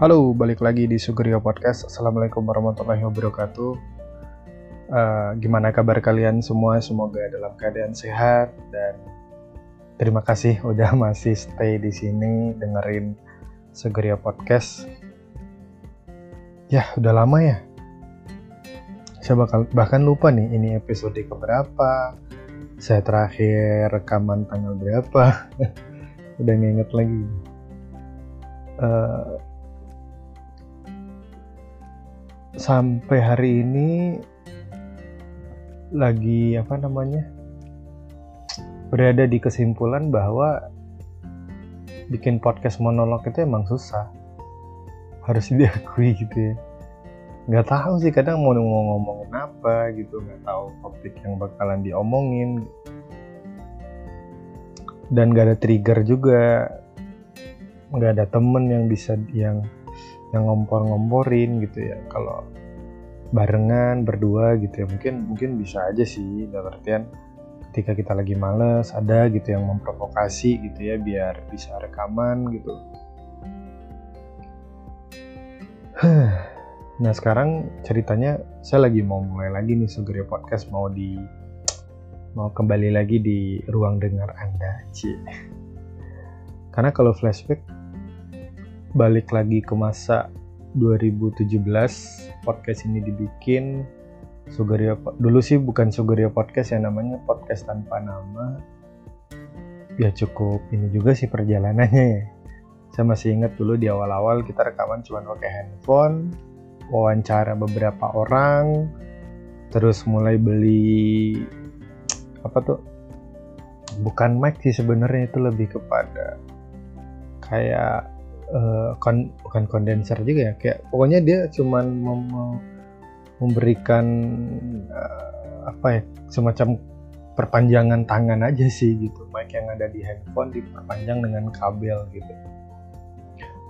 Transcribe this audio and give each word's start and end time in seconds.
Halo, 0.00 0.32
balik 0.32 0.64
lagi 0.64 0.88
di 0.88 0.96
Sugerio 0.96 1.44
Podcast. 1.44 1.84
Assalamualaikum 1.84 2.40
warahmatullahi 2.48 3.04
wabarakatuh. 3.04 3.72
Uh, 4.88 5.36
gimana 5.36 5.76
kabar 5.76 6.00
kalian 6.00 6.40
semua? 6.40 6.80
Semoga 6.80 7.20
dalam 7.28 7.52
keadaan 7.60 7.92
sehat 7.92 8.48
dan 8.72 8.96
terima 10.00 10.24
kasih 10.24 10.56
udah 10.72 10.96
masih 10.96 11.36
stay 11.36 11.76
di 11.76 11.92
sini 11.92 12.56
dengerin 12.56 13.12
Sugerio 13.76 14.16
Podcast. 14.16 14.88
Ya, 16.72 16.88
udah 16.96 17.20
lama 17.20 17.44
ya. 17.44 17.60
Saya 19.20 19.36
bakal 19.36 19.68
bahkan 19.76 20.00
lupa 20.00 20.32
nih 20.32 20.48
ini 20.48 20.80
episode 20.80 21.20
keberapa. 21.28 22.16
Saya 22.80 23.04
terakhir 23.04 23.92
rekaman 23.92 24.48
tanggal 24.48 24.80
berapa. 24.80 25.44
udah 26.40 26.54
nginget 26.56 26.88
lagi. 26.88 27.22
Uh, 28.80 29.49
sampai 32.58 33.18
hari 33.22 33.62
ini 33.62 34.18
lagi 35.94 36.58
apa 36.58 36.78
namanya 36.78 37.26
berada 38.90 39.26
di 39.26 39.38
kesimpulan 39.38 40.10
bahwa 40.10 40.58
bikin 42.10 42.42
podcast 42.42 42.82
monolog 42.82 43.22
itu 43.22 43.46
emang 43.46 43.62
susah. 43.70 44.10
Harus 45.22 45.46
diakui 45.54 46.18
gitu 46.18 46.34
ya. 46.34 46.54
Nggak 47.46 47.66
tahu 47.70 48.02
sih 48.02 48.10
kadang 48.10 48.42
mau 48.42 48.54
ngomongin 48.54 49.30
apa 49.30 49.94
gitu 49.94 50.18
nggak 50.18 50.42
tahu 50.42 50.74
topik 50.82 51.14
yang 51.22 51.38
bakalan 51.38 51.86
diomongin. 51.86 52.66
Dan 55.10 55.34
gak 55.34 55.50
ada 55.50 55.56
trigger 55.58 56.06
juga. 56.06 56.70
Nggak 57.90 58.10
ada 58.14 58.24
temen 58.30 58.70
yang 58.70 58.84
bisa 58.86 59.18
yang 59.34 59.66
yang 60.30 60.46
ngompor-ngomporin 60.46 61.62
gitu 61.66 61.90
ya 61.90 61.98
kalau 62.10 62.46
barengan 63.30 64.02
berdua 64.02 64.58
gitu 64.58 64.82
ya 64.82 64.86
mungkin 64.90 65.14
mungkin 65.30 65.50
bisa 65.58 65.86
aja 65.90 66.02
sih 66.02 66.50
dalam 66.50 66.74
artian 66.74 67.06
ketika 67.70 67.94
kita 67.94 68.12
lagi 68.18 68.34
males 68.34 68.90
ada 68.90 69.30
gitu 69.30 69.54
yang 69.54 69.62
memprovokasi 69.70 70.58
gitu 70.58 70.80
ya 70.90 70.98
biar 70.98 71.38
bisa 71.50 71.78
rekaman 71.78 72.50
gitu 72.50 72.74
nah 77.02 77.12
sekarang 77.14 77.70
ceritanya 77.86 78.42
saya 78.66 78.90
lagi 78.90 79.06
mau 79.06 79.22
mulai 79.22 79.54
lagi 79.54 79.78
nih 79.78 79.86
Sugerio 79.86 80.26
Podcast 80.26 80.66
mau 80.74 80.90
di 80.90 81.14
mau 82.34 82.50
kembali 82.50 82.94
lagi 82.94 83.18
di 83.18 83.58
ruang 83.66 83.98
dengar 83.98 84.30
Anda 84.38 84.86
Ci. 84.94 85.10
karena 86.74 86.94
kalau 86.94 87.10
flashback 87.14 87.62
balik 88.90 89.30
lagi 89.30 89.62
ke 89.62 89.70
masa 89.78 90.26
2017 90.74 91.46
podcast 92.42 92.80
ini 92.86 92.98
dibikin 93.02 93.86
Sugario 94.50 94.98
dulu 95.22 95.38
sih 95.38 95.62
bukan 95.62 95.94
Sugario 95.94 96.26
podcast 96.34 96.74
ya 96.74 96.82
namanya 96.82 97.22
podcast 97.22 97.70
tanpa 97.70 98.02
nama. 98.02 98.58
Ya 99.94 100.10
cukup 100.10 100.58
ini 100.74 100.90
juga 100.90 101.14
sih 101.14 101.30
perjalanannya 101.30 102.06
ya. 102.18 102.24
Saya 102.90 103.06
masih 103.06 103.38
ingat 103.38 103.54
dulu 103.54 103.78
di 103.78 103.86
awal-awal 103.86 104.42
kita 104.42 104.66
rekaman 104.66 105.06
cuma 105.06 105.22
pakai 105.22 105.50
handphone 105.54 106.34
wawancara 106.90 107.54
beberapa 107.54 108.10
orang 108.10 108.90
terus 109.70 110.02
mulai 110.02 110.34
beli 110.34 111.38
apa 112.42 112.58
tuh 112.66 112.82
bukan 114.02 114.34
mic 114.34 114.58
sih 114.58 114.74
sebenarnya 114.74 115.30
itu 115.30 115.38
lebih 115.38 115.78
kepada 115.78 116.42
kayak 117.46 118.10
uh, 118.54 118.90
kon 118.98 119.30
bukan 119.42 119.64
kondenser 119.70 120.18
juga 120.22 120.50
ya 120.50 120.54
kayak 120.58 120.78
pokoknya 120.90 121.18
dia 121.22 121.38
cuman 121.50 121.86
mem 121.90 122.22
memberikan 123.40 124.04
uh, 124.92 125.72
apa 125.72 125.86
ya 125.96 126.02
semacam 126.28 126.76
perpanjangan 127.40 128.04
tangan 128.04 128.44
aja 128.44 128.68
sih 128.68 129.00
gitu. 129.00 129.24
Mic 129.32 129.48
yang 129.56 129.72
ada 129.72 129.88
di 129.88 130.04
handphone 130.04 130.52
diperpanjang 130.52 131.24
dengan 131.24 131.48
kabel 131.48 132.04
gitu. 132.12 132.32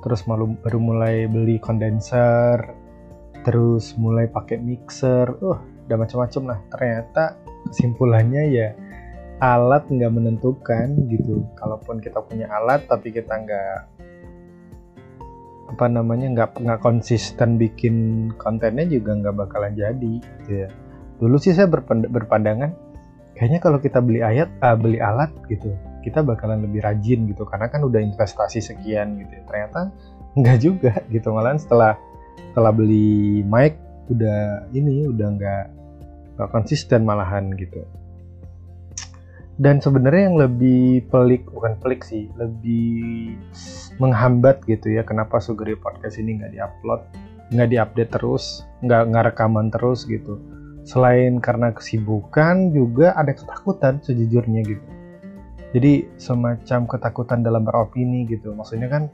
Terus 0.01 0.27
malu, 0.27 0.59
baru 0.59 0.81
mulai 0.81 1.29
beli 1.31 1.63
kondenser 1.63 2.75
terus 3.47 3.95
mulai 3.95 4.27
pakai 4.27 4.59
mixer. 4.59 5.31
Uh 5.39 5.61
udah 5.87 5.97
macam-macam 6.07 6.43
lah. 6.55 6.59
Ternyata 6.71 7.25
kesimpulannya 7.71 8.43
ya 8.51 8.69
alat 9.39 9.87
nggak 9.87 10.13
menentukan 10.19 11.07
gitu. 11.07 11.47
Kalaupun 11.55 12.03
kita 12.03 12.27
punya 12.27 12.51
alat 12.51 12.91
tapi 12.91 13.15
kita 13.15 13.39
nggak 13.39 14.00
apa 15.71 15.87
namanya 15.87 16.27
nggak 16.35 16.51
nggak 16.67 16.81
konsisten 16.83 17.55
bikin 17.55 18.29
kontennya 18.43 18.83
juga 18.91 19.15
nggak 19.15 19.37
bakalan 19.39 19.73
jadi 19.79 20.15
gitu 20.19 20.51
ya 20.67 20.69
dulu 21.23 21.39
sih 21.39 21.55
saya 21.55 21.71
berpandangan 22.11 22.75
kayaknya 23.39 23.61
kalau 23.63 23.79
kita 23.79 24.03
beli 24.03 24.21
ayat 24.21 24.51
uh, 24.67 24.75
beli 24.75 24.99
alat 24.99 25.31
gitu 25.47 25.71
kita 26.03 26.27
bakalan 26.27 26.67
lebih 26.67 26.83
rajin 26.83 27.31
gitu 27.31 27.47
karena 27.47 27.71
kan 27.71 27.85
udah 27.85 28.01
investasi 28.01 28.59
sekian 28.59 29.21
gitu 29.23 29.33
ya. 29.37 29.43
ternyata 29.47 29.81
nggak 30.35 30.59
juga 30.59 30.93
gitu 31.15 31.31
malahan 31.31 31.61
setelah 31.61 31.95
setelah 32.51 32.73
beli 32.75 33.47
mic 33.47 33.79
udah 34.11 34.67
ini 34.75 35.07
udah 35.07 35.29
nggak 35.39 35.65
konsisten 36.51 37.07
malahan 37.07 37.53
gitu 37.55 37.85
dan 39.61 39.77
sebenarnya 39.77 40.33
yang 40.33 40.39
lebih 40.41 41.05
pelik 41.13 41.45
bukan 41.53 41.77
pelik 41.85 42.01
sih 42.01 42.33
lebih 42.41 43.37
menghambat 44.01 44.65
gitu 44.65 44.89
ya 44.89 45.05
kenapa 45.05 45.37
Sugeri 45.37 45.77
Podcast 45.77 46.17
ini 46.17 46.41
nggak 46.41 46.57
diupload 46.57 47.05
nggak 47.53 47.69
diupdate 47.69 48.13
terus 48.17 48.65
nggak 48.81 49.13
nggak 49.13 49.25
rekaman 49.35 49.69
terus 49.69 50.09
gitu. 50.09 50.41
Selain 50.89 51.39
karena 51.45 51.77
kesibukan 51.77 52.73
juga 52.73 53.13
ada 53.13 53.37
ketakutan 53.37 54.01
sejujurnya 54.01 54.65
gitu. 54.65 54.87
Jadi 55.77 56.09
semacam 56.17 56.89
ketakutan 56.89 57.45
dalam 57.45 57.63
beropini 57.63 58.25
gitu. 58.27 58.57
Maksudnya 58.57 58.89
kan 58.89 59.13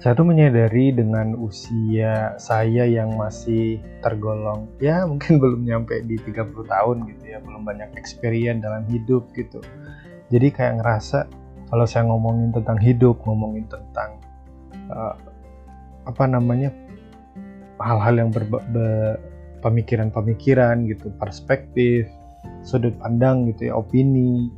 saya 0.00 0.16
tuh 0.16 0.24
menyadari 0.24 0.96
dengan 0.96 1.36
usia 1.36 2.32
saya 2.40 2.88
yang 2.88 3.20
masih 3.20 3.84
tergolong 4.00 4.64
ya 4.80 5.04
mungkin 5.04 5.36
belum 5.44 5.68
nyampe 5.68 6.00
di 6.08 6.16
30 6.16 6.56
tahun 6.56 6.96
gitu 7.04 7.24
ya 7.28 7.38
belum 7.44 7.68
banyak 7.68 7.92
experience 8.00 8.64
dalam 8.64 8.88
hidup 8.88 9.28
gitu. 9.36 9.60
Jadi 10.32 10.48
kayak 10.56 10.80
ngerasa 10.80 11.28
kalau 11.68 11.84
saya 11.84 12.08
ngomongin 12.08 12.48
tentang 12.50 12.80
hidup 12.80 13.20
ngomongin 13.28 13.68
tentang 13.68 14.16
uh, 14.88 15.14
apa 16.08 16.24
namanya 16.24 16.72
hal-hal 17.76 18.24
yang 18.24 18.30
pemikiran-pemikiran 19.60 20.88
gitu 20.88 21.12
perspektif 21.20 22.08
sudut 22.64 22.96
pandang 22.96 23.48
gitu 23.52 23.68
ya 23.68 23.76
opini 23.76 24.48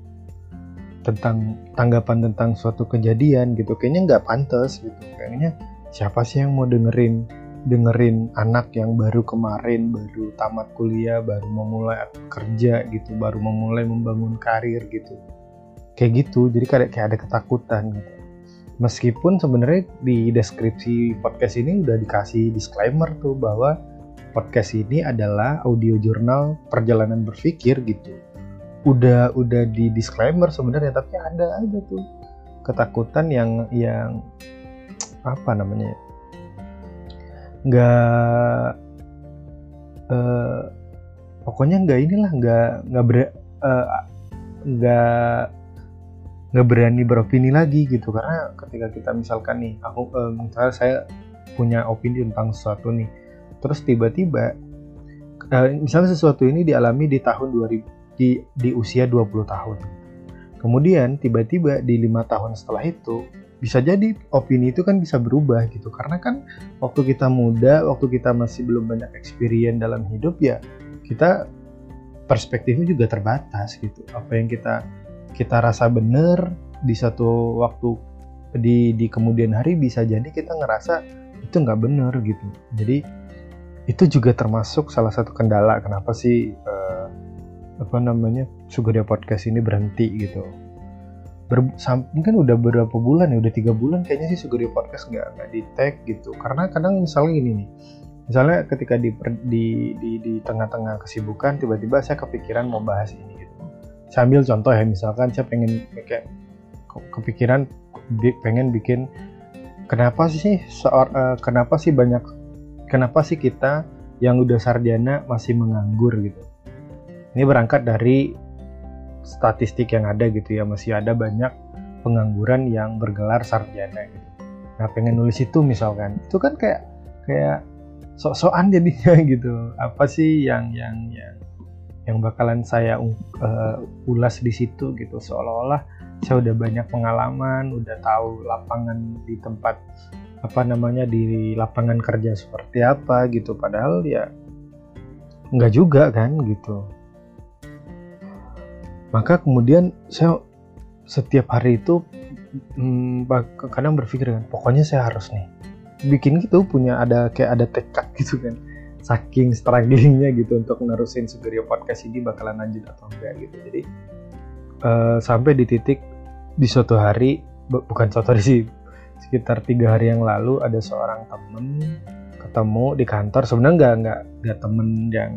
tentang 1.02 1.58
tanggapan 1.74 2.30
tentang 2.30 2.54
suatu 2.54 2.86
kejadian 2.86 3.58
gitu 3.58 3.74
kayaknya 3.74 4.00
nggak 4.06 4.24
pantas 4.26 4.80
gitu. 4.80 5.02
Kayaknya 5.18 5.58
siapa 5.90 6.22
sih 6.22 6.42
yang 6.42 6.54
mau 6.56 6.64
dengerin 6.64 7.26
dengerin 7.62 8.34
anak 8.34 8.74
yang 8.74 8.98
baru 8.98 9.22
kemarin 9.22 9.94
baru 9.94 10.34
tamat 10.34 10.74
kuliah 10.74 11.22
baru 11.22 11.46
memulai 11.46 12.10
kerja 12.26 12.82
gitu 12.90 13.14
baru 13.14 13.38
memulai 13.38 13.86
membangun 13.86 14.38
karir 14.38 14.86
gitu. 14.90 15.14
Kayak 15.94 16.26
gitu 16.26 16.50
jadi 16.50 16.66
kayak 16.66 16.88
kayak 16.94 17.06
ada 17.14 17.18
ketakutan 17.20 17.84
gitu. 17.94 18.14
Meskipun 18.80 19.38
sebenarnya 19.38 19.86
di 20.02 20.34
deskripsi 20.34 21.22
podcast 21.22 21.54
ini 21.54 21.86
udah 21.86 22.02
dikasih 22.02 22.50
disclaimer 22.50 23.14
tuh 23.22 23.38
bahwa 23.38 23.78
podcast 24.34 24.74
ini 24.74 25.04
adalah 25.04 25.62
audio 25.62 26.00
jurnal 26.00 26.56
perjalanan 26.72 27.22
berpikir 27.22 27.78
gitu 27.84 28.31
udah 28.82 29.30
udah 29.38 29.62
di 29.70 29.90
disclaimer 29.94 30.50
sebenarnya 30.50 30.90
tapi 30.90 31.14
ada 31.14 31.62
aja 31.62 31.78
tuh 31.86 32.02
ketakutan 32.66 33.30
yang 33.30 33.50
yang 33.70 34.22
apa 35.22 35.50
namanya 35.54 35.94
nggak 37.62 38.66
uh, 40.10 40.62
pokoknya 41.46 41.86
nggak 41.86 42.00
inilah 42.02 42.30
nggak 42.34 42.70
nggak 42.90 43.04
ber 43.06 43.16
uh, 43.62 43.86
nggak 44.66 45.42
nggak 46.52 46.66
berani 46.66 47.02
beropini 47.06 47.54
lagi 47.54 47.86
gitu. 47.86 48.10
Karena 48.10 48.50
ketika 48.58 48.90
kita 48.90 49.10
misalkan 49.14 49.62
nih 49.62 49.74
aku 49.78 50.10
uh, 50.10 50.34
misalnya 50.34 50.74
saya 50.74 50.96
punya 51.54 51.84
opini 51.86 52.24
tentang 52.26 52.50
sesuatu 52.50 52.90
nih 52.90 53.08
terus 53.62 53.84
tiba-tiba 53.86 54.56
uh, 55.52 55.66
misalnya 55.78 56.10
sesuatu 56.12 56.42
ini 56.42 56.66
dialami 56.66 57.06
di 57.06 57.22
tahun 57.22 57.54
2000 57.54 58.01
di, 58.22 58.30
di 58.54 58.70
usia 58.70 59.10
20 59.10 59.42
tahun. 59.42 59.78
Kemudian 60.62 61.18
tiba-tiba 61.18 61.82
di 61.82 61.98
lima 61.98 62.22
tahun 62.22 62.54
setelah 62.54 62.86
itu 62.86 63.26
bisa 63.58 63.82
jadi 63.82 64.14
opini 64.30 64.70
itu 64.70 64.82
kan 64.82 64.98
bisa 64.98 65.18
berubah 65.18 65.70
gitu 65.70 65.90
karena 65.90 66.18
kan 66.22 66.46
waktu 66.78 67.14
kita 67.14 67.26
muda, 67.26 67.82
waktu 67.86 68.18
kita 68.18 68.30
masih 68.30 68.66
belum 68.66 68.90
banyak 68.90 69.10
experience 69.18 69.78
dalam 69.82 70.06
hidup 70.10 70.38
ya 70.38 70.62
kita 71.06 71.50
perspektifnya 72.30 72.86
juga 72.86 73.10
terbatas 73.10 73.74
gitu. 73.82 74.06
Apa 74.14 74.38
yang 74.38 74.46
kita 74.46 74.86
kita 75.34 75.58
rasa 75.58 75.90
benar 75.90 76.54
di 76.82 76.94
satu 76.94 77.58
waktu 77.62 77.98
di 78.58 78.92
di 78.92 79.06
kemudian 79.08 79.56
hari 79.56 79.78
bisa 79.78 80.04
jadi 80.04 80.28
kita 80.28 80.52
ngerasa 80.52 81.02
itu 81.42 81.56
nggak 81.56 81.80
bener 81.80 82.12
gitu 82.20 82.46
jadi 82.76 83.00
itu 83.90 84.04
juga 84.06 84.30
termasuk 84.36 84.92
salah 84.94 85.10
satu 85.10 85.34
kendala 85.34 85.82
kenapa 85.82 86.14
sih 86.14 86.54
uh, 86.54 86.91
apa 87.82 87.98
namanya 87.98 88.46
Sugarya 88.70 89.02
Podcast 89.02 89.50
ini 89.50 89.58
berhenti 89.58 90.06
gitu. 90.14 90.46
Ber, 91.50 91.68
mungkin 92.16 92.34
udah 92.40 92.56
beberapa 92.56 92.96
bulan 92.96 93.34
ya 93.34 93.42
udah 93.42 93.52
tiga 93.52 93.76
bulan 93.76 94.06
kayaknya 94.06 94.32
sih 94.32 94.46
Sugarya 94.46 94.70
Podcast 94.70 95.10
nggak 95.10 95.26
nggak 95.36 95.48
di 95.50 95.60
tag 95.74 95.94
gitu. 96.06 96.30
Karena 96.38 96.70
kadang 96.70 97.02
misalnya 97.02 97.34
gini 97.36 97.50
nih 97.62 97.68
misalnya 98.30 98.64
ketika 98.70 98.94
di 98.96 99.10
di 99.50 99.92
di, 99.98 100.10
di 100.22 100.34
tengah-tengah 100.46 101.02
kesibukan 101.02 101.58
tiba-tiba 101.58 101.98
saya 102.00 102.16
kepikiran 102.22 102.70
mau 102.70 102.80
bahas 102.80 103.12
ini 103.12 103.42
gitu. 103.42 103.54
Sambil 104.08 104.46
contoh 104.46 104.70
ya 104.70 104.86
misalkan 104.86 105.34
saya 105.34 105.44
pengen 105.50 105.84
kayak 106.06 106.30
kepikiran 107.12 107.66
pengen 108.44 108.70
bikin 108.70 109.08
kenapa 109.88 110.28
sih 110.28 110.60
seor, 110.68 111.08
uh, 111.12 111.36
kenapa 111.40 111.80
sih 111.80 111.92
banyak 111.92 112.22
kenapa 112.88 113.24
sih 113.24 113.40
kita 113.40 113.88
yang 114.20 114.38
udah 114.38 114.60
sarjana 114.60 115.24
masih 115.26 115.56
menganggur 115.56 116.14
gitu 116.22 116.51
ini 117.32 117.42
berangkat 117.44 117.84
dari 117.84 118.32
statistik 119.22 119.94
yang 119.94 120.08
ada 120.08 120.28
gitu 120.28 120.58
ya 120.58 120.64
masih 120.66 120.98
ada 120.98 121.14
banyak 121.14 121.50
pengangguran 122.02 122.68
yang 122.68 122.98
bergelar 122.98 123.42
sarjana 123.46 124.08
gitu 124.10 124.28
nah 124.80 124.88
pengen 124.90 125.20
nulis 125.20 125.38
itu 125.38 125.62
misalkan 125.62 126.18
itu 126.26 126.36
kan 126.40 126.58
kayak 126.58 126.82
kayak 127.28 127.62
sok-sokan 128.18 128.72
jadinya 128.74 129.14
gitu 129.32 129.52
apa 129.78 130.04
sih 130.10 130.48
yang 130.48 130.74
yang 130.74 131.12
yang 131.14 131.36
yang 132.02 132.18
bakalan 132.18 132.66
saya 132.66 132.98
uh, 132.98 133.78
ulas 134.10 134.42
di 134.42 134.50
situ 134.50 134.90
gitu 134.98 135.22
seolah-olah 135.22 135.86
saya 136.22 136.38
udah 136.38 136.54
banyak 136.54 136.86
pengalaman, 136.86 137.74
udah 137.74 137.98
tahu 137.98 138.46
lapangan 138.46 139.18
di 139.26 139.34
tempat 139.42 139.74
apa 140.42 140.60
namanya 140.62 141.06
di 141.06 141.54
lapangan 141.58 141.98
kerja 141.98 142.38
seperti 142.38 142.82
apa 142.82 143.26
gitu. 143.30 143.58
Padahal 143.58 144.06
ya 144.06 144.30
nggak 145.50 145.72
juga 145.74 146.14
kan 146.14 146.38
gitu. 146.46 146.86
Maka 149.12 149.44
kemudian 149.44 149.92
saya 150.08 150.40
setiap 151.04 151.52
hari 151.52 151.76
itu 151.76 152.00
hmm, 152.76 153.28
kadang 153.68 153.94
berpikir 153.94 154.32
kan, 154.32 154.44
pokoknya 154.48 154.82
saya 154.82 155.08
harus 155.08 155.28
nih 155.28 155.46
bikin 156.02 156.42
gitu 156.42 156.66
punya 156.66 156.98
ada 156.98 157.30
kayak 157.30 157.50
ada 157.60 157.66
tekad 157.68 158.06
gitu 158.18 158.40
kan. 158.40 158.56
Saking 159.02 159.50
strugglingnya 159.50 160.30
gitu 160.30 160.62
untuk 160.62 160.78
nerusin 160.78 161.26
Sugerio 161.26 161.66
Podcast 161.66 162.06
ini 162.06 162.22
bakalan 162.22 162.62
lanjut 162.62 162.86
atau 162.86 163.10
enggak 163.10 163.34
gitu. 163.42 163.56
Jadi 163.66 163.80
uh, 164.86 165.18
sampai 165.18 165.58
di 165.58 165.64
titik 165.66 165.98
di 166.54 166.68
suatu 166.70 166.94
hari 166.94 167.42
bukan 167.66 168.08
suatu 168.14 168.30
hari 168.30 168.42
sih 168.44 168.60
sekitar 169.26 169.62
tiga 169.66 169.98
hari 169.98 170.14
yang 170.14 170.22
lalu 170.22 170.62
ada 170.62 170.78
seorang 170.78 171.26
temen 171.26 171.98
ketemu 172.38 172.86
di 172.94 173.04
kantor. 173.04 173.42
Sebenarnya 173.42 173.74
nggak 173.74 173.94
nggak 174.06 174.20
nggak 174.46 174.58
temen 174.62 174.88
yang 175.10 175.32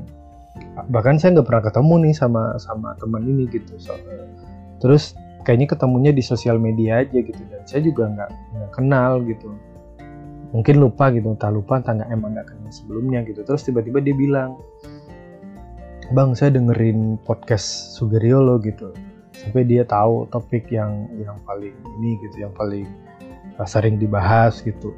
bahkan 0.91 1.15
saya 1.19 1.39
nggak 1.39 1.47
pernah 1.47 1.63
ketemu 1.67 1.93
nih 2.07 2.13
sama 2.15 2.43
sama 2.59 2.95
teman 2.99 3.23
ini 3.23 3.47
gitu 3.47 3.75
so, 3.79 3.95
terus 4.79 5.15
kayaknya 5.45 5.77
ketemunya 5.77 6.11
di 6.11 6.25
sosial 6.25 6.57
media 6.57 7.05
aja 7.05 7.21
gitu 7.21 7.37
dan 7.53 7.61
saya 7.69 7.85
juga 7.85 8.09
nggak 8.09 8.29
kenal 8.73 9.21
gitu. 9.23 9.53
Mungkin 10.51 10.81
lupa 10.81 11.13
gitu 11.13 11.31
entah 11.31 11.53
lupa 11.53 11.79
entah 11.79 11.93
nggak 12.01 12.09
emang 12.09 12.33
nggak 12.33 12.47
kenal 12.49 12.71
sebelumnya 12.73 13.21
gitu. 13.29 13.45
Terus 13.45 13.61
tiba-tiba 13.61 14.01
dia 14.01 14.17
bilang 14.17 14.57
bang 16.11 16.33
saya 16.33 16.57
dengerin 16.57 17.21
podcast 17.21 17.93
Sugeriolo 17.95 18.57
gitu. 18.65 18.89
Sampai 19.37 19.69
dia 19.69 19.85
tahu 19.85 20.25
topik 20.33 20.73
yang 20.73 21.05
yang 21.21 21.37
paling 21.45 21.77
ini 22.01 22.17
gitu 22.25 22.49
yang 22.49 22.53
paling 22.57 22.89
sering 23.69 24.01
dibahas 24.01 24.65
gitu. 24.65 24.91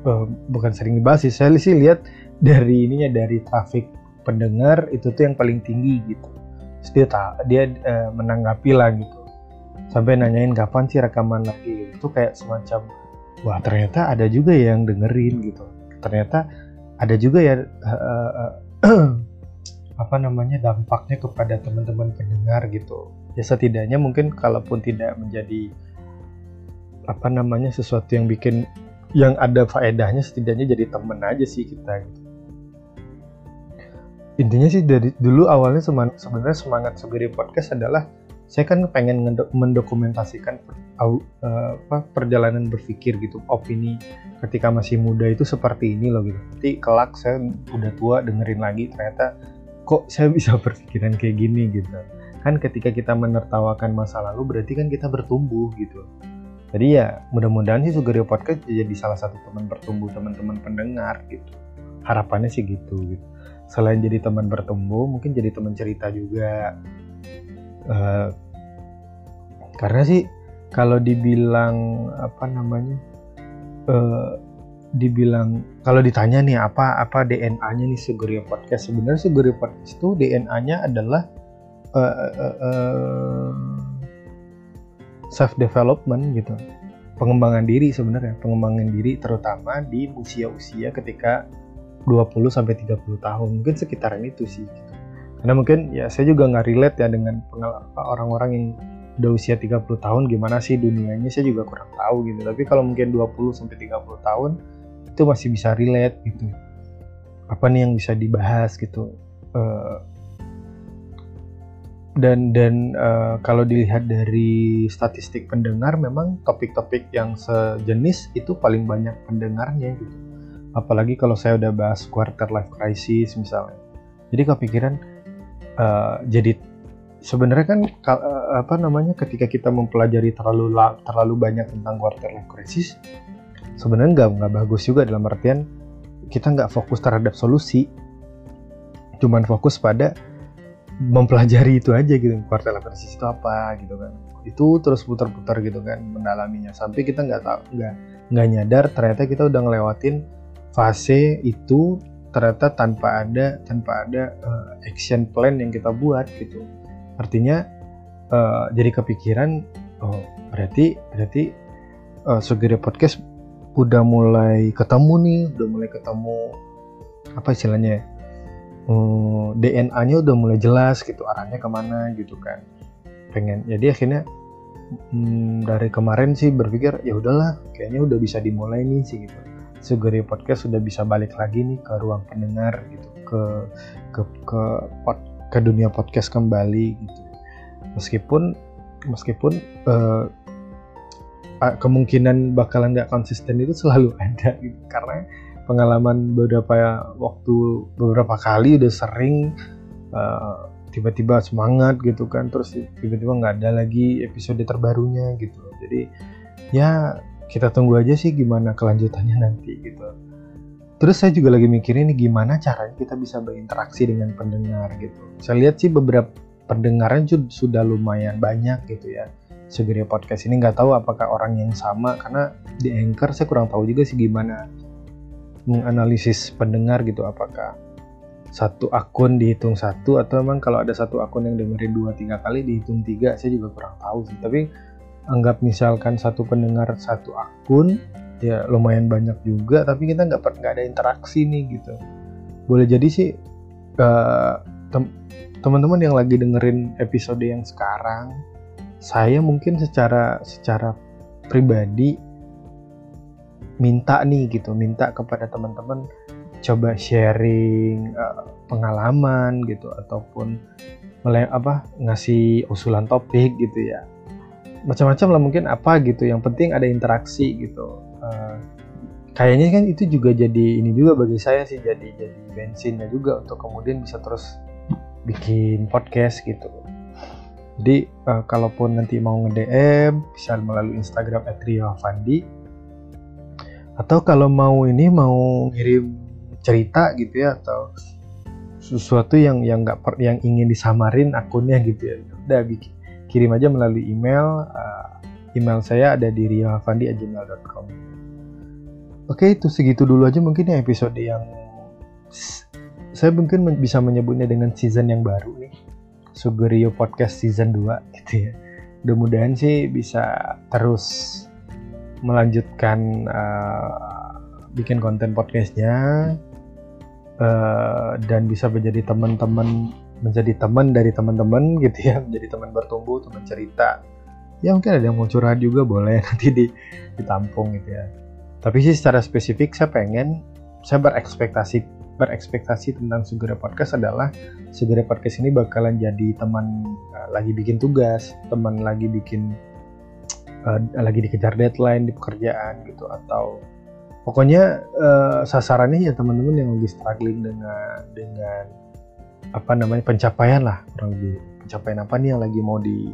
Uh, 0.00 0.24
bukan 0.48 0.72
sering 0.72 0.96
dibahas 0.96 1.24
sih 1.28 1.32
saya 1.32 1.52
sih 1.60 1.76
lihat 1.76 2.04
dari 2.40 2.88
ininya 2.88 3.12
dari 3.12 3.44
traffic 3.44 3.84
pendengar 4.22 4.88
itu 4.92 5.10
tuh 5.12 5.22
yang 5.26 5.36
paling 5.36 5.60
tinggi 5.64 6.00
gitu. 6.06 6.30
Terus 6.80 6.90
dia 6.96 7.06
tak 7.08 7.44
dia 7.48 7.62
uh, 7.66 8.08
menanggapi 8.14 8.70
lah 8.72 8.92
gitu. 8.94 9.20
Sampai 9.90 10.16
nanyain 10.16 10.54
kapan 10.54 10.86
sih 10.86 11.02
rekaman 11.02 11.44
lagi 11.44 11.88
gitu. 11.88 11.92
Itu 11.96 12.06
kayak 12.12 12.38
semacam 12.38 12.86
wah 13.44 13.58
ternyata 13.60 14.12
ada 14.12 14.26
juga 14.28 14.52
yang 14.52 14.84
dengerin 14.88 15.44
gitu. 15.44 15.64
Ternyata 16.00 16.48
ada 17.00 17.14
juga 17.16 17.38
ya 17.40 17.54
uh, 17.64 18.30
uh, 18.36 18.52
apa 20.02 20.16
namanya 20.16 20.56
dampaknya 20.60 21.20
kepada 21.20 21.60
teman-teman 21.60 22.12
pendengar 22.16 22.64
gitu. 22.72 23.12
Ya 23.36 23.44
setidaknya 23.44 24.00
mungkin 24.00 24.32
kalaupun 24.32 24.80
tidak 24.80 25.16
menjadi 25.20 25.72
apa 27.08 27.28
namanya 27.28 27.72
sesuatu 27.72 28.14
yang 28.16 28.28
bikin 28.28 28.64
yang 29.16 29.34
ada 29.42 29.66
faedahnya 29.66 30.22
setidaknya 30.22 30.70
jadi 30.70 30.84
temen 30.94 31.18
aja 31.20 31.44
sih 31.44 31.66
kita 31.66 32.06
gitu. 32.06 32.19
Intinya 34.40 34.68
sih 34.72 34.80
dari 34.80 35.12
dulu 35.20 35.52
awalnya 35.52 35.84
sebenarnya 35.84 36.56
semangat 36.56 36.96
sebagai 36.96 37.28
podcast 37.36 37.76
adalah 37.76 38.08
saya 38.50 38.66
kan 38.66 38.82
pengen 38.90 39.22
mendokumentasikan 39.54 40.58
uh, 40.98 41.22
apa, 41.38 42.02
perjalanan 42.10 42.66
berpikir 42.66 43.14
gitu 43.22 43.38
opini 43.46 43.94
ketika 44.42 44.74
masih 44.74 44.98
muda 44.98 45.30
itu 45.30 45.46
seperti 45.46 45.94
ini 45.94 46.10
loh 46.10 46.26
gitu. 46.26 46.40
Nanti 46.50 46.70
kelak 46.82 47.14
saya 47.14 47.38
udah 47.70 47.92
tua 47.94 48.24
dengerin 48.26 48.58
lagi 48.58 48.90
ternyata 48.90 49.38
kok 49.86 50.10
saya 50.10 50.34
bisa 50.34 50.58
berpikiran 50.64 51.14
kayak 51.14 51.36
gini 51.38 51.70
gitu. 51.70 51.94
Kan 52.42 52.58
ketika 52.58 52.90
kita 52.90 53.14
menertawakan 53.14 53.94
masa 53.94 54.18
lalu 54.18 54.56
berarti 54.56 54.72
kan 54.74 54.90
kita 54.90 55.06
bertumbuh 55.06 55.70
gitu. 55.78 56.02
Jadi 56.74 56.98
ya 56.98 57.22
mudah-mudahan 57.30 57.86
sih 57.86 57.94
Sugerio 57.94 58.26
Podcast 58.26 58.66
jadi 58.66 58.94
salah 58.98 59.18
satu 59.18 59.38
teman 59.46 59.70
bertumbuh 59.70 60.10
teman-teman 60.10 60.58
pendengar 60.58 61.22
gitu. 61.30 61.54
Harapannya 62.02 62.50
sih 62.50 62.66
gitu 62.66 62.98
gitu 63.14 63.26
selain 63.70 64.02
jadi 64.02 64.18
teman 64.18 64.50
bertumbuh 64.50 65.06
mungkin 65.06 65.30
jadi 65.30 65.54
teman 65.54 65.78
cerita 65.78 66.10
juga. 66.10 66.74
Uh, 67.86 68.28
karena 69.78 70.02
sih 70.04 70.20
kalau 70.74 70.98
dibilang 70.98 72.06
apa 72.18 72.44
namanya 72.50 72.98
uh, 73.88 74.36
dibilang 74.90 75.62
kalau 75.86 76.02
ditanya 76.02 76.42
nih 76.42 76.58
apa 76.58 76.98
apa 76.98 77.22
DNA-nya 77.22 77.84
nih 77.94 78.00
Sugerio 78.00 78.42
Podcast? 78.44 78.90
Sebenarnya 78.90 79.22
Sugerio 79.22 79.54
Podcast 79.54 79.96
itu 79.96 80.18
DNA-nya 80.18 80.82
adalah 80.84 81.30
uh, 81.94 82.14
uh, 82.26 82.56
uh, 82.58 83.50
self 85.30 85.54
development 85.56 86.34
gitu. 86.34 86.58
Pengembangan 87.22 87.68
diri 87.68 87.94
sebenarnya 87.94 88.34
pengembangan 88.42 88.90
diri 88.90 89.14
terutama 89.20 89.84
di 89.84 90.10
usia-usia 90.10 90.90
ketika 90.90 91.46
20 92.08 92.48
sampai 92.48 92.74
30 92.80 93.20
tahun 93.20 93.48
mungkin 93.60 93.74
sekitaran 93.76 94.24
itu 94.24 94.48
sih 94.48 94.64
gitu. 94.64 94.92
karena 95.40 95.52
mungkin 95.56 95.78
ya 95.92 96.08
saya 96.12 96.32
juga 96.32 96.48
nggak 96.48 96.66
relate 96.68 96.96
ya 97.00 97.08
dengan 97.08 97.40
orang-orang 97.96 98.50
yang 98.52 98.66
udah 99.20 99.36
usia 99.36 99.60
30 99.60 99.84
tahun 100.00 100.32
gimana 100.32 100.64
sih 100.64 100.80
dunianya 100.80 101.28
saya 101.28 101.52
juga 101.52 101.68
kurang 101.68 101.92
tahu 101.92 102.24
gitu. 102.32 102.40
Tapi 102.40 102.62
kalau 102.64 102.82
mungkin 102.88 103.12
20 103.12 103.52
sampai 103.52 103.76
30 103.76 104.00
tahun 104.24 104.50
itu 105.12 105.22
masih 105.28 105.48
bisa 105.52 105.76
relate 105.76 106.16
gitu. 106.24 106.48
Apa 107.52 107.68
nih 107.68 107.84
yang 107.84 107.92
bisa 107.92 108.16
dibahas 108.16 108.80
gitu. 108.80 109.12
Uh, 109.52 110.00
dan 112.16 112.56
dan 112.56 112.96
uh, 112.96 113.36
kalau 113.44 113.62
dilihat 113.62 114.08
dari 114.08 114.88
statistik 114.88 115.46
pendengar 115.52 115.94
memang 116.00 116.40
topik-topik 116.48 117.06
yang 117.14 117.36
sejenis 117.36 118.32
itu 118.34 118.56
paling 118.58 118.88
banyak 118.88 119.14
pendengarnya 119.30 119.94
gitu 119.94 120.16
apalagi 120.74 121.18
kalau 121.18 121.34
saya 121.34 121.58
udah 121.58 121.72
bahas 121.74 122.06
quarter 122.06 122.46
life 122.50 122.70
crisis 122.70 123.34
misalnya. 123.34 123.76
Jadi 124.30 124.42
kepikiran 124.46 124.94
uh, 125.78 126.22
jadi 126.30 126.54
sebenarnya 127.20 127.66
kan 127.66 127.80
uh, 127.86 128.62
apa 128.62 128.78
namanya 128.78 129.12
ketika 129.18 129.50
kita 129.50 129.68
mempelajari 129.68 130.32
terlalu 130.32 130.72
terlalu 131.02 131.34
banyak 131.36 131.66
tentang 131.68 131.98
quarter 131.98 132.30
life 132.30 132.48
crisis 132.48 132.96
sebenarnya 133.76 134.12
nggak 134.24 134.28
nggak 134.40 134.52
bagus 134.64 134.88
juga 134.88 135.08
dalam 135.08 135.24
artian 135.28 135.64
kita 136.30 136.52
nggak 136.54 136.70
fokus 136.70 137.02
terhadap 137.02 137.34
solusi. 137.34 137.90
Cuman 139.20 139.44
fokus 139.44 139.76
pada 139.76 140.16
mempelajari 141.00 141.80
itu 141.80 141.92
aja 141.96 142.16
gitu 142.16 142.36
kuartal 142.48 142.80
krisis 142.80 143.16
itu 143.18 143.24
apa 143.26 143.76
gitu 143.82 143.98
kan. 143.98 144.12
Itu 144.46 144.80
terus 144.80 145.04
putar-putar 145.04 145.60
gitu 145.60 145.82
kan 145.84 146.00
mendalaminya. 146.00 146.72
Sampai 146.72 147.04
kita 147.04 147.26
nggak 147.26 147.42
tahu 147.44 147.60
nggak 147.76 147.94
nggak 148.30 148.46
nyadar 148.46 148.84
ternyata 148.94 149.26
kita 149.26 149.42
udah 149.50 149.60
ngelewatin 149.60 150.22
fase 150.70 151.42
itu 151.42 151.98
ternyata 152.30 152.70
tanpa 152.78 153.26
ada 153.26 153.58
tanpa 153.66 154.06
ada 154.06 154.34
uh, 154.46 154.70
action 154.86 155.26
plan 155.26 155.58
yang 155.58 155.74
kita 155.74 155.90
buat 155.90 156.30
gitu. 156.38 156.62
Artinya 157.18 157.66
uh, 158.30 158.70
jadi 158.74 158.90
kepikiran 159.02 159.66
oh 160.00 160.22
berarti 160.54 160.94
berarti 161.14 161.50
uh, 162.26 162.38
Sugiri 162.38 162.78
Podcast 162.78 163.18
udah 163.74 164.02
mulai 164.02 164.70
ketemu 164.74 165.14
nih 165.26 165.40
udah 165.54 165.68
mulai 165.70 165.88
ketemu 165.90 166.38
apa 167.38 167.54
istilahnya 167.54 167.90
ya 167.98 168.02
uh, 168.90 169.54
DNA-nya 169.58 170.16
udah 170.22 170.34
mulai 170.34 170.58
jelas 170.58 171.02
gitu 171.02 171.26
arahnya 171.26 171.58
ke 171.58 171.68
mana 171.70 172.14
gitu 172.14 172.38
kan. 172.38 172.62
Pengen 173.34 173.66
jadi 173.66 173.94
akhirnya 173.94 174.22
hmm, 175.10 175.66
dari 175.66 175.90
kemarin 175.90 176.34
sih 176.38 176.54
berpikir 176.54 177.02
ya 177.02 177.18
udahlah 177.18 177.58
kayaknya 177.74 178.06
udah 178.06 178.18
bisa 178.18 178.38
dimulai 178.38 178.82
nih 178.82 179.02
sih 179.06 179.26
gitu 179.26 179.49
Sugeri 179.80 180.20
Podcast 180.20 180.68
sudah 180.68 180.78
bisa 180.78 181.02
balik 181.08 181.32
lagi 181.40 181.64
nih 181.64 181.80
ke 181.80 181.92
ruang 182.00 182.22
pendengar 182.28 182.84
gitu. 182.92 183.08
Ke 183.24 183.42
ke 184.12 184.22
ke 184.44 184.62
pod, 185.04 185.18
ke 185.48 185.58
dunia 185.58 185.88
podcast 185.88 186.28
kembali 186.28 186.86
gitu. 187.00 187.20
Meskipun 187.96 188.54
meskipun 189.08 189.56
uh, 189.88 190.28
kemungkinan 191.60 192.52
bakalan 192.56 192.96
nggak 192.96 193.08
konsisten 193.08 193.60
itu 193.60 193.72
selalu 193.72 194.12
ada 194.24 194.56
gitu. 194.60 194.80
Karena 194.92 195.24
pengalaman 195.64 196.36
beberapa 196.36 197.00
waktu 197.16 197.86
beberapa 197.96 198.36
kali 198.36 198.76
udah 198.76 198.92
sering 198.92 199.56
uh, 200.12 200.68
tiba-tiba 200.92 201.40
semangat 201.40 201.96
gitu 202.04 202.28
kan. 202.28 202.52
Terus 202.52 202.76
tiba-tiba 203.00 203.32
nggak 203.32 203.64
ada 203.64 203.80
lagi 203.84 204.20
episode 204.28 204.60
terbarunya 204.60 205.40
gitu. 205.40 205.60
Jadi 205.80 206.00
ya 206.76 207.16
kita 207.50 207.74
tunggu 207.74 207.98
aja 207.98 208.14
sih 208.14 208.30
gimana 208.30 208.78
kelanjutannya 208.78 209.36
nanti 209.42 209.74
gitu. 209.82 210.14
Terus 211.00 211.16
saya 211.18 211.34
juga 211.34 211.56
lagi 211.56 211.66
mikirin 211.66 212.12
nih 212.12 212.28
gimana 212.28 212.60
caranya 212.62 212.94
kita 212.94 213.18
bisa 213.18 213.42
berinteraksi 213.42 214.06
dengan 214.06 214.36
pendengar 214.38 214.94
gitu. 215.02 215.18
Saya 215.42 215.66
lihat 215.66 215.82
sih 215.82 215.90
beberapa 215.90 216.30
pendengaran 216.70 217.26
sudah 217.26 217.82
lumayan 217.82 218.38
banyak 218.38 218.86
gitu 218.86 219.10
ya. 219.18 219.26
Segera 219.66 220.06
podcast 220.06 220.46
ini 220.46 220.62
nggak 220.62 220.78
tahu 220.78 220.94
apakah 220.94 221.26
orang 221.26 221.58
yang 221.58 221.72
sama 221.74 222.14
karena 222.20 222.54
di 222.78 222.94
anchor 222.94 223.34
saya 223.34 223.50
kurang 223.50 223.66
tahu 223.66 223.88
juga 223.90 224.06
sih 224.06 224.14
gimana 224.14 224.70
menganalisis 225.66 226.54
pendengar 226.54 227.02
gitu. 227.02 227.26
Apakah 227.26 227.74
satu 228.50 228.90
akun 228.94 229.38
dihitung 229.38 229.78
satu 229.78 230.18
atau 230.22 230.42
memang 230.42 230.58
kalau 230.62 230.82
ada 230.82 230.90
satu 230.90 231.22
akun 231.22 231.46
yang 231.46 231.56
dengerin 231.56 231.94
dua 231.94 232.10
tiga 232.14 232.42
kali 232.42 232.66
dihitung 232.66 233.02
tiga 233.06 233.34
saya 233.34 233.56
juga 233.56 233.72
kurang 233.72 233.94
tahu 233.98 234.28
sih. 234.28 234.38
Tapi 234.38 234.60
anggap 235.28 235.60
misalkan 235.60 236.16
satu 236.16 236.46
pendengar 236.48 236.88
satu 236.96 237.36
akun 237.36 238.00
ya 238.40 238.64
lumayan 238.72 239.04
banyak 239.04 239.36
juga 239.44 239.84
tapi 239.84 240.08
kita 240.08 240.24
nggak 240.24 240.40
nggak 240.40 240.72
ada 240.78 240.84
interaksi 240.84 241.44
nih 241.44 241.76
gitu. 241.76 241.92
Boleh 242.64 242.88
jadi 242.88 243.06
sih 243.10 243.28
uh, 244.00 244.54
teman-teman 245.60 246.00
yang 246.00 246.16
lagi 246.16 246.40
dengerin 246.40 246.96
episode 246.96 247.44
yang 247.44 247.62
sekarang 247.66 248.32
saya 249.00 249.40
mungkin 249.40 249.76
secara 249.76 250.40
secara 250.44 250.96
pribadi 251.48 252.16
minta 253.80 254.20
nih 254.24 254.48
gitu 254.52 254.76
minta 254.76 255.12
kepada 255.12 255.48
teman-teman 255.48 256.04
coba 256.60 256.92
sharing 256.96 258.12
uh, 258.12 258.44
pengalaman 258.68 259.64
gitu 259.64 259.88
ataupun 260.04 260.60
mulai 261.24 261.48
apa 261.48 261.84
ngasih 261.96 262.68
usulan 262.68 263.08
topik 263.08 263.56
gitu 263.56 263.88
ya 263.88 264.04
macam-macam 264.84 265.28
lah 265.32 265.40
mungkin 265.40 265.64
apa 265.68 266.00
gitu. 266.04 266.28
Yang 266.28 266.40
penting 266.50 266.72
ada 266.72 266.86
interaksi 266.86 267.56
gitu. 267.56 268.00
Uh, 268.20 268.56
kayaknya 269.36 269.66
kan 269.72 269.82
itu 269.88 270.04
juga 270.08 270.36
jadi 270.36 270.66
ini 270.82 270.92
juga 270.92 271.16
bagi 271.16 271.40
saya 271.40 271.64
sih 271.64 271.80
jadi 271.80 272.12
jadi 272.18 272.40
bensinnya 272.52 273.08
juga 273.08 273.40
untuk 273.40 273.56
kemudian 273.60 274.04
bisa 274.04 274.20
terus 274.20 274.56
bikin 275.24 275.88
podcast 275.88 276.44
gitu. 276.44 276.68
Jadi 277.80 278.04
uh, 278.28 278.44
kalaupun 278.44 279.00
nanti 279.00 279.16
mau 279.16 279.40
nge-DM 279.48 280.20
bisa 280.36 280.60
melalui 280.60 281.00
Instagram 281.00 281.48
@riofandi 281.64 282.60
atau 283.96 284.24
kalau 284.24 284.48
mau 284.48 284.88
ini 284.88 285.12
mau 285.12 285.68
ngirim 285.72 286.16
cerita 286.60 287.12
gitu 287.16 287.40
ya 287.40 287.56
atau 287.56 287.92
sesuatu 288.80 289.36
yang 289.36 289.64
yang 289.64 289.84
nggak 289.84 290.00
yang 290.20 290.40
ingin 290.40 290.68
disamarin 290.68 291.32
akunnya 291.32 291.80
gitu 291.80 292.02
ya. 292.04 292.16
Udah 292.48 292.60
bikin 292.64 292.92
kirim 293.30 293.54
aja 293.54 293.70
melalui 293.70 294.10
email 294.10 294.66
uh, 294.66 295.22
email 295.54 295.78
saya 295.80 296.18
ada 296.18 296.28
di 296.34 296.50
riafandi@gmail.com 296.50 297.84
oke 299.30 299.44
itu 299.46 299.70
segitu 299.70 300.02
dulu 300.02 300.26
aja 300.26 300.42
mungkin 300.42 300.66
ya 300.66 300.82
episode 300.82 301.14
yang 301.14 301.40
saya 303.10 303.34
mungkin 303.34 303.66
bisa 303.76 303.98
menyebutnya 303.98 304.46
dengan 304.46 304.72
season 304.72 305.10
yang 305.10 305.20
baru 305.20 305.52
nih. 305.60 305.74
Sugerio 306.30 306.94
Podcast 306.94 307.42
season 307.42 307.74
2 307.74 308.00
gitu 308.16 308.48
ya. 308.48 308.52
Mudah-mudahan 309.04 309.52
sih 309.52 309.92
bisa 309.92 310.56
terus 310.72 311.04
melanjutkan 312.24 313.28
uh, 313.28 314.40
bikin 314.76 315.00
konten 315.04 315.36
podcastnya 315.36 315.92
uh, 317.40 318.16
dan 318.24 318.48
bisa 318.48 318.68
menjadi 318.72 319.04
teman-teman 319.04 319.92
menjadi 320.20 320.52
teman 320.56 320.92
dari 320.92 321.10
teman-teman 321.12 321.80
gitu 321.80 321.98
ya 322.12 322.20
menjadi 322.20 322.56
teman 322.56 322.70
bertumbuh 322.72 323.20
teman 323.24 323.42
cerita. 323.44 324.04
Ya 324.60 324.76
mungkin 324.76 324.92
ada 324.92 325.04
yang 325.04 325.16
mau 325.16 325.28
curhat 325.28 325.58
juga 325.60 325.84
boleh 325.84 326.20
nanti 326.26 326.52
di 326.52 326.64
ditampung 327.16 327.72
gitu 327.80 327.90
ya. 327.96 328.04
Tapi 328.60 328.78
sih 328.84 328.92
secara 328.92 329.24
spesifik 329.24 329.72
saya 329.72 329.88
pengen 329.88 330.44
saya 330.84 331.00
berekspektasi 331.00 331.84
berekspektasi 332.20 333.00
tentang 333.00 333.24
Segera 333.24 333.56
Podcast 333.56 333.96
adalah 333.96 334.28
Segera 334.76 335.00
Podcast 335.00 335.40
ini 335.40 335.48
bakalan 335.48 335.96
jadi 335.96 336.36
teman 336.36 336.84
uh, 337.16 337.28
lagi 337.32 337.56
bikin 337.56 337.80
tugas 337.80 338.36
teman 338.52 338.84
lagi 338.84 339.08
bikin 339.08 339.56
uh, 340.68 340.80
lagi 341.00 341.24
dikejar 341.24 341.56
deadline 341.56 342.04
di 342.04 342.12
pekerjaan 342.12 342.84
gitu 342.84 343.08
atau 343.08 343.64
pokoknya 344.28 344.84
uh, 345.00 345.40
sasarannya 345.48 346.04
ya 346.04 346.12
teman-teman 346.12 346.60
yang 346.60 346.70
lagi 346.76 346.92
struggling 346.92 347.40
dengan 347.40 348.04
dengan 348.12 348.64
apa 349.50 349.72
namanya 349.74 350.02
pencapaian 350.06 350.62
lah 350.62 350.82
kurang 350.94 351.16
lebih. 351.18 351.38
Pencapaian 351.66 351.98
apa 352.02 352.14
nih 352.18 352.28
yang 352.34 352.40
lagi 352.42 352.60
mau 352.62 352.78
di 352.78 353.10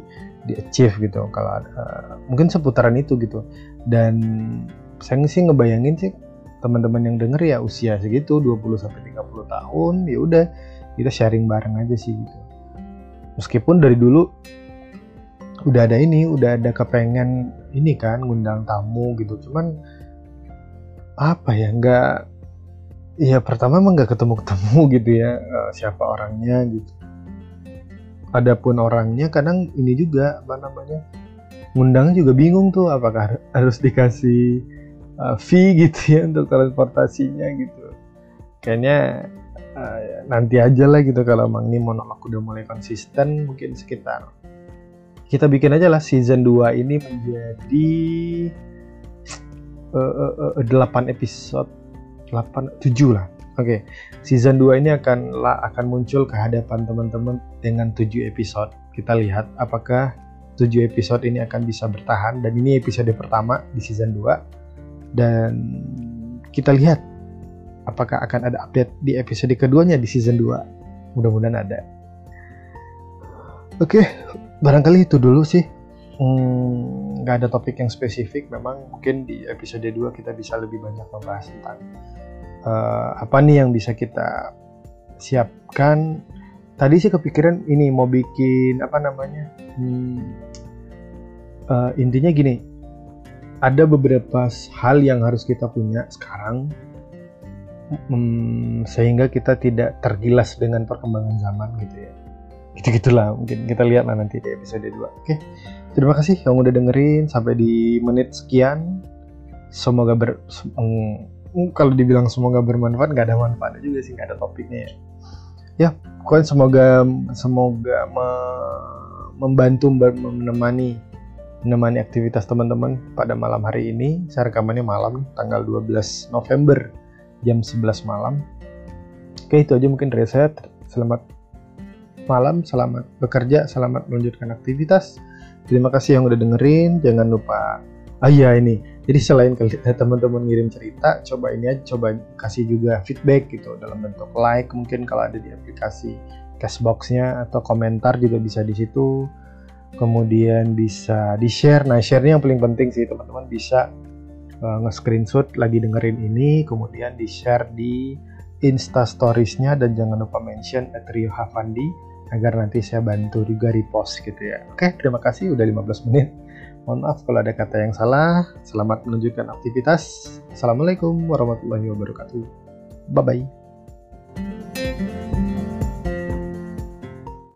di 0.47 0.53
achieve 0.55 0.95
gitu 1.03 1.27
kalau 1.29 1.61
uh, 1.61 2.15
mungkin 2.29 2.47
seputaran 2.47 2.95
itu 2.97 3.17
gitu. 3.19 3.43
Dan 3.85 4.21
saya 5.01 5.21
sih 5.29 5.45
ngebayangin 5.45 5.95
sih 5.97 6.11
teman-teman 6.61 7.05
yang 7.05 7.15
denger 7.21 7.41
ya 7.45 7.57
usia 7.61 8.01
segitu 8.01 8.41
20 8.41 8.81
sampai 8.81 9.13
30 9.13 9.45
tahun 9.45 9.93
ya 10.09 10.17
udah 10.17 10.43
kita 10.97 11.11
sharing 11.13 11.45
bareng 11.45 11.77
aja 11.77 11.93
sih 11.93 12.17
gitu. 12.17 12.37
Meskipun 13.37 13.77
dari 13.77 13.93
dulu 13.93 14.25
udah 15.69 15.85
ada 15.85 15.97
ini 15.97 16.25
udah 16.25 16.57
ada 16.57 16.73
kepengen 16.73 17.53
ini 17.77 17.93
kan 17.93 18.25
ngundang 18.25 18.65
tamu 18.65 19.13
gitu. 19.21 19.37
Cuman 19.45 19.77
apa 21.17 21.49
ya 21.53 21.69
nggak 21.73 22.36
ya 23.17 23.41
pertama 23.41 23.81
emang 23.81 23.97
nggak 23.97 24.13
ketemu 24.13 24.33
ketemu 24.45 24.81
gitu 24.95 25.09
ya 25.17 25.31
uh, 25.41 25.69
siapa 25.73 26.01
orangnya 26.05 26.57
gitu. 26.69 26.91
Adapun 28.31 28.77
orangnya 28.77 29.33
kadang 29.33 29.73
ini 29.73 29.97
juga 29.97 30.39
apa 30.45 30.55
namanya 30.61 31.01
ngundang 31.73 32.13
juga 32.13 32.31
bingung 32.37 32.69
tuh 32.69 32.93
apakah 32.93 33.41
harus 33.53 33.77
dikasih 33.81 34.61
uh, 35.17 35.35
fee 35.35 35.73
gitu 35.81 35.99
ya 36.17 36.21
untuk 36.29 36.47
transportasinya 36.47 37.47
gitu. 37.57 37.85
Kayaknya 38.61 39.29
uh, 39.73 39.99
nanti 40.29 40.61
aja 40.61 40.85
lah 40.85 41.01
gitu 41.01 41.21
kalau 41.25 41.49
emang 41.49 41.73
ini 41.73 41.81
monolog 41.81 42.21
udah 42.21 42.41
mulai 42.41 42.63
konsisten 42.69 43.49
mungkin 43.49 43.73
sekitar. 43.73 44.29
Kita 45.27 45.51
bikin 45.51 45.75
aja 45.75 45.91
lah 45.91 45.99
season 45.99 46.39
2 46.39 46.71
ini 46.79 47.03
menjadi 47.03 47.89
uh, 49.91 50.55
8 50.63 51.11
episode 51.11 51.67
8 52.31 52.83
7 52.83 53.15
lah. 53.15 53.25
Oke, 53.57 53.65
okay. 53.65 53.79
season 54.21 54.61
2 54.61 54.77
ini 54.85 54.93
akan 54.93 55.33
akan 55.41 55.85
muncul 55.89 56.29
ke 56.29 56.35
hadapan 56.37 56.85
teman-teman 56.85 57.41
dengan 57.65 57.89
7 57.97 58.29
episode. 58.29 58.69
Kita 58.93 59.17
lihat 59.17 59.49
apakah 59.57 60.13
7 60.61 60.69
episode 60.85 61.25
ini 61.25 61.41
akan 61.41 61.65
bisa 61.65 61.89
bertahan 61.89 62.45
dan 62.45 62.53
ini 62.53 62.77
episode 62.77 63.09
pertama 63.17 63.65
di 63.73 63.81
season 63.81 64.13
2 64.13 65.17
dan 65.17 65.51
kita 66.53 66.73
lihat 66.73 67.01
apakah 67.89 68.21
akan 68.21 68.53
ada 68.53 68.57
update 68.61 68.93
di 69.01 69.17
episode 69.17 69.53
keduanya 69.57 69.97
di 69.97 70.05
season 70.05 70.37
2. 70.37 71.17
Mudah-mudahan 71.17 71.57
ada. 71.57 71.81
Oke, 73.81 74.01
okay, 74.01 74.05
barangkali 74.61 75.05
itu 75.09 75.17
dulu 75.17 75.41
sih 75.41 75.77
Hmm, 76.17 77.06
nggak 77.27 77.43
ada 77.43 77.51
topik 77.51 77.75
yang 77.83 77.91
spesifik 77.91 78.47
memang 78.47 78.87
mungkin 78.87 79.27
di 79.27 79.43
episode 79.51 79.83
2 79.83 80.15
kita 80.15 80.31
bisa 80.31 80.55
lebih 80.55 80.79
banyak 80.79 81.03
membahas 81.11 81.51
tentang 81.51 81.75
uh, 82.63 83.19
apa 83.19 83.43
nih 83.43 83.67
yang 83.67 83.75
bisa 83.75 83.91
kita 83.91 84.55
siapkan. 85.19 86.23
Tadi 86.79 86.95
sih 87.03 87.11
kepikiran 87.11 87.67
ini 87.67 87.91
mau 87.91 88.07
bikin 88.07 88.79
apa 88.79 89.01
namanya 89.03 89.51
hmm, 89.75 90.23
uh, 91.67 91.91
intinya 91.99 92.31
gini 92.31 92.63
ada 93.59 93.83
beberapa 93.89 94.47
hal 94.77 95.01
yang 95.03 95.25
harus 95.25 95.43
kita 95.43 95.67
punya 95.67 96.05
sekarang 96.07 96.69
hmm, 98.07 98.85
sehingga 98.85 99.27
kita 99.27 99.57
tidak 99.57 99.99
tergilas 99.99 100.55
dengan 100.55 100.85
perkembangan 100.85 101.35
zaman 101.41 101.69
gitu 101.81 101.97
ya 102.07 102.26
gitu 102.77 102.93
gitulah 102.93 103.33
mungkin 103.33 103.65
kita 103.65 103.81
lihat 103.81 104.05
lah 104.05 104.15
nanti 104.15 104.37
di 104.37 104.49
episode 104.53 104.85
2 104.85 104.93
oke 104.93 105.09
okay? 105.25 105.37
Terima 105.97 106.13
kasih 106.13 106.37
yang 106.45 106.61
udah 106.61 106.69
dengerin 106.69 107.25
sampai 107.25 107.57
di 107.57 107.97
menit 108.05 108.29
sekian. 108.29 109.01
Semoga 109.73 110.13
ber 110.13 110.37
mm, 110.77 111.73
kalau 111.73 111.89
dibilang 111.97 112.29
semoga 112.29 112.61
bermanfaat 112.61 113.17
nggak 113.17 113.33
ada 113.33 113.33
manfaatnya 113.33 113.81
juga 113.81 114.05
sih 114.05 114.13
nggak 114.13 114.29
ada 114.29 114.37
topiknya 114.37 114.85
ya. 114.85 114.91
Ya, 115.77 115.89
pokoknya 116.21 116.45
semoga 116.45 116.85
semoga 117.33 117.97
me, 118.13 118.29
membantu 119.41 119.89
menemani 119.89 121.01
menemani 121.65 121.97
aktivitas 121.97 122.45
teman-teman 122.45 123.01
pada 123.17 123.33
malam 123.33 123.65
hari 123.65 123.89
ini. 123.89 124.21
Saya 124.29 124.53
rekamannya 124.53 124.85
malam, 124.85 125.25
tanggal 125.33 125.65
12 125.65 126.29
November, 126.29 126.93
jam 127.41 127.65
11 127.65 128.05
malam. 128.05 128.45
Oke, 129.49 129.65
itu 129.65 129.73
aja 129.73 129.89
mungkin 129.89 130.13
saya. 130.29 130.53
Selamat 130.85 131.25
malam, 132.27 132.61
selamat 132.61 133.07
bekerja, 133.23 133.65
selamat 133.65 134.11
melanjutkan 134.11 134.51
aktivitas. 134.53 135.17
Terima 135.67 135.91
kasih 135.91 136.19
yang 136.19 136.27
udah 136.27 136.39
dengerin. 136.39 137.03
Jangan 137.03 137.27
lupa, 137.27 137.83
ah 138.23 138.31
iya 138.31 138.55
ini. 138.55 138.79
Jadi 139.07 139.19
selain 139.19 139.55
teman-teman 140.01 140.47
ngirim 140.47 140.67
cerita, 140.67 141.23
coba 141.23 141.55
ini 141.55 141.71
aja, 141.71 141.95
coba 141.95 142.15
kasih 142.39 142.67
juga 142.67 142.99
feedback 143.07 143.49
gitu 143.51 143.79
dalam 143.79 144.03
bentuk 144.03 144.27
like 144.35 144.71
mungkin 144.75 145.07
kalau 145.07 145.25
ada 145.27 145.39
di 145.39 145.49
aplikasi 145.51 146.15
Cashbox-nya 146.57 147.47
atau 147.47 147.61
komentar 147.61 148.17
juga 148.17 148.41
bisa 148.41 148.65
di 148.65 148.73
situ 148.73 149.29
kemudian 149.95 150.75
bisa 150.75 151.39
di 151.39 151.47
share 151.47 151.87
nah 151.87 152.01
share 152.01 152.25
yang 152.25 152.43
paling 152.43 152.59
penting 152.59 152.91
sih 152.91 153.07
teman-teman 153.07 153.47
bisa 153.47 153.89
uh, 154.59 154.77
nge-screenshot 154.83 155.55
lagi 155.55 155.79
dengerin 155.79 156.17
ini 156.21 156.65
kemudian 156.67 157.15
di 157.15 157.29
share 157.29 157.71
di 157.71 158.17
insta 158.65 159.05
storiesnya 159.05 159.77
dan 159.77 159.93
jangan 159.93 160.17
lupa 160.17 160.41
mention 160.41 160.89
at 160.97 161.05
Rio 161.13 161.29
Havandi 161.29 161.87
agar 162.33 162.57
nanti 162.57 162.83
saya 162.83 163.03
bantu 163.03 163.43
juga 163.47 163.71
repost 163.71 164.23
gitu 164.23 164.39
ya. 164.39 164.63
Oke 164.73 164.95
terima 164.97 165.21
kasih 165.21 165.53
udah 165.53 165.65
15 165.65 166.07
menit. 166.09 166.31
Mohon 166.87 166.99
maaf 167.03 167.19
kalau 167.27 167.43
ada 167.43 167.51
kata 167.51 167.83
yang 167.83 167.93
salah. 167.95 168.47
Selamat 168.63 169.03
menunjukkan 169.03 169.51
aktivitas. 169.51 170.03
Assalamualaikum 170.55 171.27
warahmatullahi 171.27 171.91
wabarakatuh. 171.91 172.43
Bye 173.11 173.23
bye 173.23 173.66